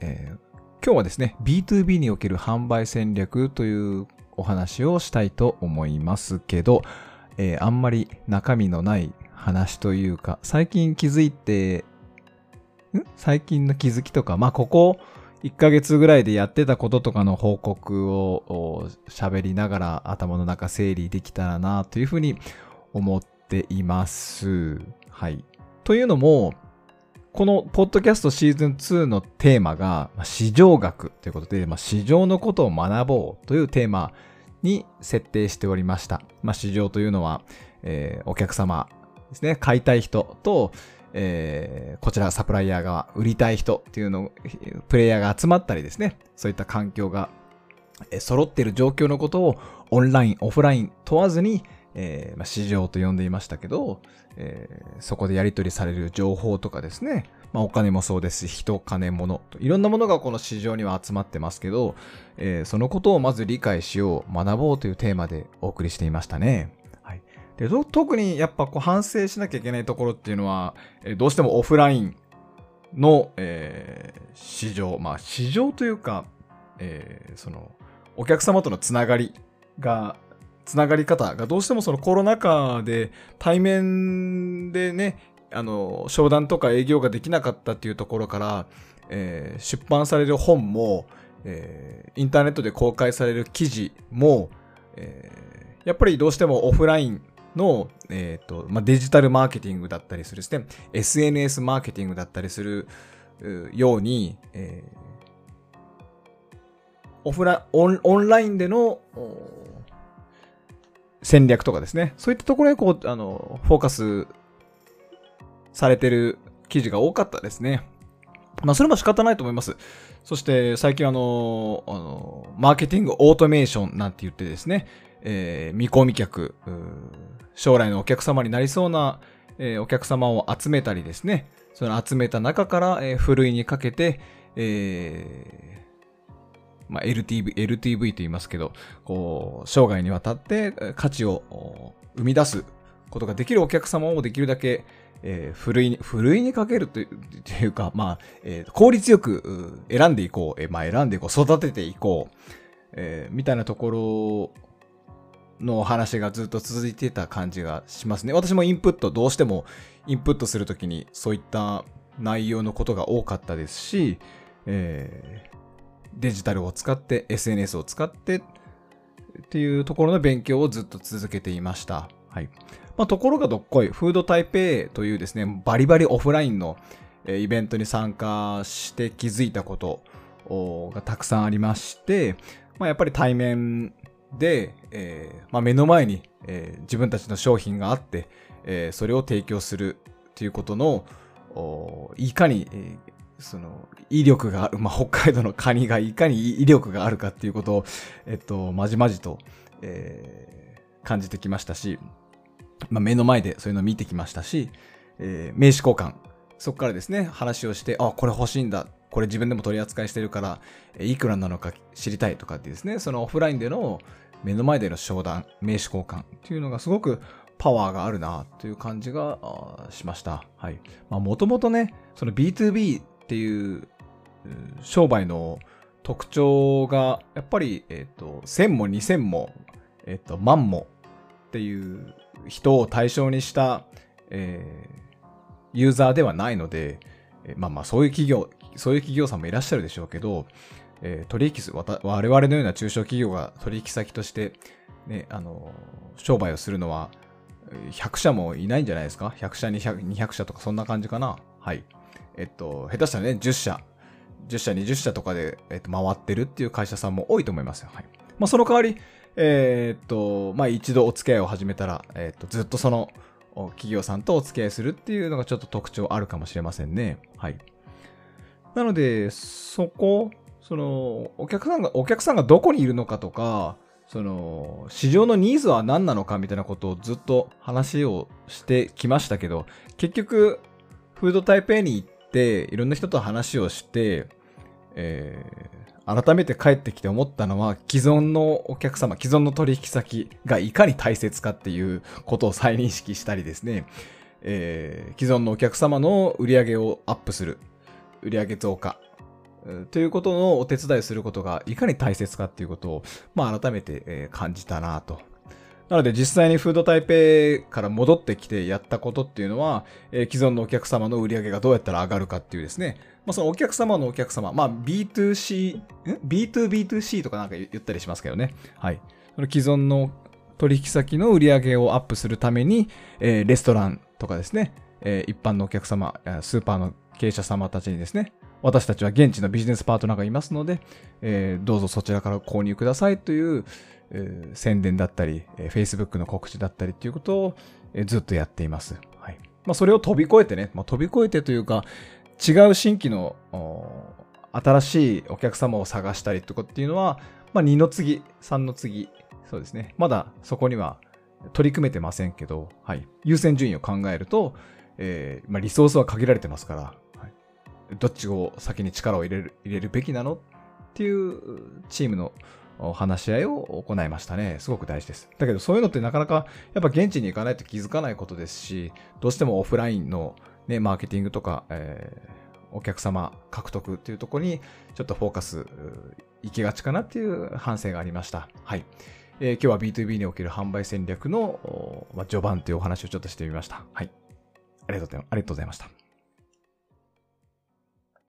[0.00, 0.50] えー
[0.82, 4.06] 今日はですね B2B における販売戦略という
[4.38, 6.80] お話をしたいと思いますけど、
[7.36, 11.84] えーあんまり中身のない話というか最近気づいて
[12.94, 13.04] ん？
[13.14, 14.98] 最近の気づきとかまあここ
[15.42, 22.36] 1ヶ月ぐらいでやってたこととかの報告を喋りながら頭の中整理できたらなというふうに
[22.92, 24.80] 思っています。
[25.08, 25.44] はい。
[25.84, 26.54] というのも、
[27.32, 34.12] このポッドキャストシーズン2のテーマが市場学ということで、まあ、市場のことを学ぼうというテーマ
[34.62, 36.22] に設定しておりました。
[36.42, 37.42] まあ、市場というのは、
[37.82, 38.88] えーお客様
[39.30, 40.72] ですね、買いたい人と、
[41.12, 44.32] えーこちらサプライヤー側、売りたい人っていうのを、
[44.88, 47.28] プレイヤーが集まったりですね、そういった環境が
[48.18, 49.56] 揃っている状況のことを
[49.90, 51.62] オンライン、オフライン問わずに、
[51.94, 54.00] えーまあ、市場と呼んでいましたけど、
[54.36, 61.94] えーそこでやり取りされる情報とかですね、まあ、お金もそうですし、人、金、物と、いろんなものがこの市場には集まってますけど、
[62.36, 66.72] えーそのことをまず理解しよう、学ぼうというテーマでお送りしていましたね。
[67.02, 67.22] はい。
[67.56, 72.16] で、特にやっぱこう反省しなきゃいけないところっていうのは、えーどうしてもオフライン
[72.94, 76.24] の、えー市場、まあ市場というか、
[76.78, 77.70] えーその、
[78.16, 79.34] お客様とのつながり
[79.78, 80.16] が、
[80.70, 85.18] つながり方がどうしてもそのコロナ禍で対面でね、
[85.50, 88.66] あの、商談とか営業ができなかったっていうところから、
[89.08, 91.06] えー出版される本も、
[91.42, 94.48] えーインターネットで公開される記事も、
[94.94, 97.22] えーやっぱりどうしてもオフライン
[97.56, 102.86] の、えーとまあ、デジタルマーケティングだったりするですね、SNS マーケティングだったりする
[103.72, 105.00] ように、えー
[107.24, 109.00] オフラオンオンラインでの
[111.22, 114.26] 戦略とかですね、そういったところにこう、あの、フォーカス
[115.72, 116.38] されてる
[116.68, 117.86] 記事が多かったですね。
[118.62, 119.76] まあ、それも仕方ないと思います。
[120.24, 124.86] そして、最近あの、あの、マーケティングオートメーションなんて言ってですね、
[125.22, 126.54] えー見込み客、
[127.54, 129.20] 将来のお客様になりそうな、
[129.58, 134.20] えーお客様を集めたりですね、その集めた中から、えーふるいにかけて、
[134.56, 135.79] え
[136.90, 138.72] まあ、LTV、LTV と言いますけど、
[139.04, 142.64] こう、生涯にわたって価値を生み出す
[143.08, 144.84] ことができるお客様をできるだけ、
[145.22, 147.04] えー、ふるいに、ふるいにかけるとい
[147.66, 152.36] うか、まあ、えー効率よく選んでいこう、えーまあ、選んでいこう、育てていこう、
[152.92, 154.52] えーみたいなとこ
[155.60, 158.32] ろの話がずっと続いてた感じがしますね。
[158.32, 159.64] 私もインプット、どうしても
[160.06, 161.84] インプットするときにそういった
[162.18, 164.18] 内容のことが多かったですし、
[164.66, 165.59] えー
[166.14, 168.42] デジタルを使って SNS を使ってっ
[169.48, 172.08] ていうところの勉強をずっと続けていました。
[172.28, 172.48] はい。
[172.96, 176.76] まあ、ところがどっこい、フード台北というですね、バリバリオフラインの
[177.26, 180.02] イベントに参加して気づいたこと
[180.94, 182.36] がたくさんありまして、
[182.78, 183.94] まあ、やっぱり対面
[184.38, 188.28] で、えーまあ、目の前に、えー自分たちの商品があって、
[188.64, 189.96] えーそれを提供する
[190.34, 191.04] ということの、
[192.16, 192.68] いかに、
[193.40, 197.84] その、威力がある、まあ、北海道のカニがいかに威力があるかっていうことを、
[198.26, 199.38] えっと、まじまじと、
[199.82, 200.60] えー
[201.02, 201.98] 感じてきましたし、
[202.90, 204.70] まあ、目の前でそういうのを見てきましたし、
[205.18, 206.14] えー名刺交換、
[206.58, 208.86] そこからですね、話をして、あ、これ欲しいんだ。
[209.10, 210.60] これ自分でも取り扱いしてるから、
[210.96, 213.98] えいくらなのか知りたいとかってですね、そのオフラインでの
[214.44, 217.20] 目の前での商談、名刺交換っていうのがすごく
[217.58, 219.38] パワーがあるなという感じが
[219.90, 220.44] しました。
[220.56, 220.80] はい。
[221.08, 223.86] まあもともとね、その B2B っていう
[224.82, 225.60] 商売の
[226.02, 229.54] 特徴が、やっぱり、えっ、と、1000も2000も、
[230.04, 230.88] えっ、と、万も
[231.46, 232.12] っていう
[232.48, 233.84] 人を対象にした、
[234.30, 235.00] えー
[235.72, 236.98] ユーザーではないので、
[237.44, 240.46] えーまあまあそういう企業、そういう企業さんもいらっしゃるでしょうけど、
[241.00, 244.54] えー取引す、わた我々のような中小企業が取引先として、
[245.06, 245.70] ね、あの、
[246.16, 247.10] 商売をするのは、
[247.92, 251.36] 100社もいないんじゃないですか ?100 社、200, 200社とかそんな感じかな？
[251.60, 251.84] はい。
[252.40, 253.80] えっと、下手したらね、10社、
[254.48, 257.90] 10社、20社とかで、えっと、回ってるっていう会社さんも多いと思いますよ。
[257.92, 258.04] はい。
[258.38, 258.96] まあ、その代わり、
[259.36, 263.10] えーっと、まあ、一度お付き合いを始めたら、えっと、ずっとその
[263.54, 267.18] 企業さんとお付き合いするっていうのがちょっと特徴あるかもしれませんね。
[267.36, 267.58] はい。
[268.74, 270.30] なので、そこ、
[270.62, 273.76] その、お客さんが、お客さんがどこにいるのかとか、
[274.06, 279.66] その、市場のニーズは何なのかみたいなことをずっと話をしてきましたけど、
[279.98, 280.60] 結局、
[281.20, 284.28] フード台北に行って、いろんな人と話をして、
[284.94, 293.86] えー、改めて帰ってきて思ったのは、既存のお客様、既存の取引先がいかに大切かっていうことを再認識したりですね、
[294.42, 297.58] えー、既存のお客様の売り上げをアップする、
[298.22, 298.98] 売上増加、
[299.90, 303.02] ということのお手伝いすることがいかに大切かっていうことを、
[303.34, 305.29] まあ改めて感じたなと。
[305.90, 312.96] なので実際にフード台北から戻ってきてやったことっていうのは、えー、既存のお客様の売り上げがどうやったら上がるかっていうですね、
[313.26, 315.82] まあ、そのお客様のお客様、まあ B2C、ん
[316.28, 318.54] ?B2B2C とかなんか言ったりしますけどね。
[318.78, 319.00] はい。
[319.34, 320.12] その既存の
[320.58, 322.88] 取引先の売り上げをアップするために、
[323.18, 328.32] えー、レストランとかですね、えー、一般のお客様、スーパーの経営者様たちにですね、
[328.62, 330.80] 私たちは現地のビジネスパートナーがいますので、
[331.22, 333.64] えー、どうぞそちらから購入くださいという、
[334.54, 337.54] 宣伝だったり、えー、Facebook の告知だったりということを、
[338.06, 339.00] ずっとやっています。
[339.18, 339.38] はい。
[339.64, 341.84] まあ、それを飛び越えてね、まあ、飛び越えてというか、
[342.46, 343.36] 違う新規の
[344.52, 347.18] 新しいお客様を探したりとかっていうのは、
[347.52, 349.08] まあ、2の次、3の次、
[349.50, 349.94] そうですね。
[349.98, 350.98] まだそこには
[351.52, 353.06] 取り組めてませんけど、はい。
[353.24, 354.54] 優先順位を考えると、
[354.98, 356.94] えーまあ、リソースは限られてますから、は
[357.26, 360.38] い、どっちを先に力を入れる入れるべきなのっ
[360.94, 362.32] ていうチームの
[362.94, 364.56] 話し合いを行いましたね。
[364.58, 365.28] すごく大事です。
[365.38, 370.34] だけどそういうのってなかなかやっぱ現地に行かないと気づかないことですし、どうしてもオフラインの、
[370.68, 374.60] ね、マーケティングとか、えー、お客様獲得っていうところに
[374.94, 375.66] ちょっとフォーカス
[376.42, 378.48] 行きがちかなっていう反省がありました。
[378.64, 378.84] はい。
[379.40, 383.84] えー、今日は B2B における販売戦略の、まあ、序盤というお話をちょっとしてみました。
[383.92, 384.10] はい。
[384.86, 385.99] ありがとうございました。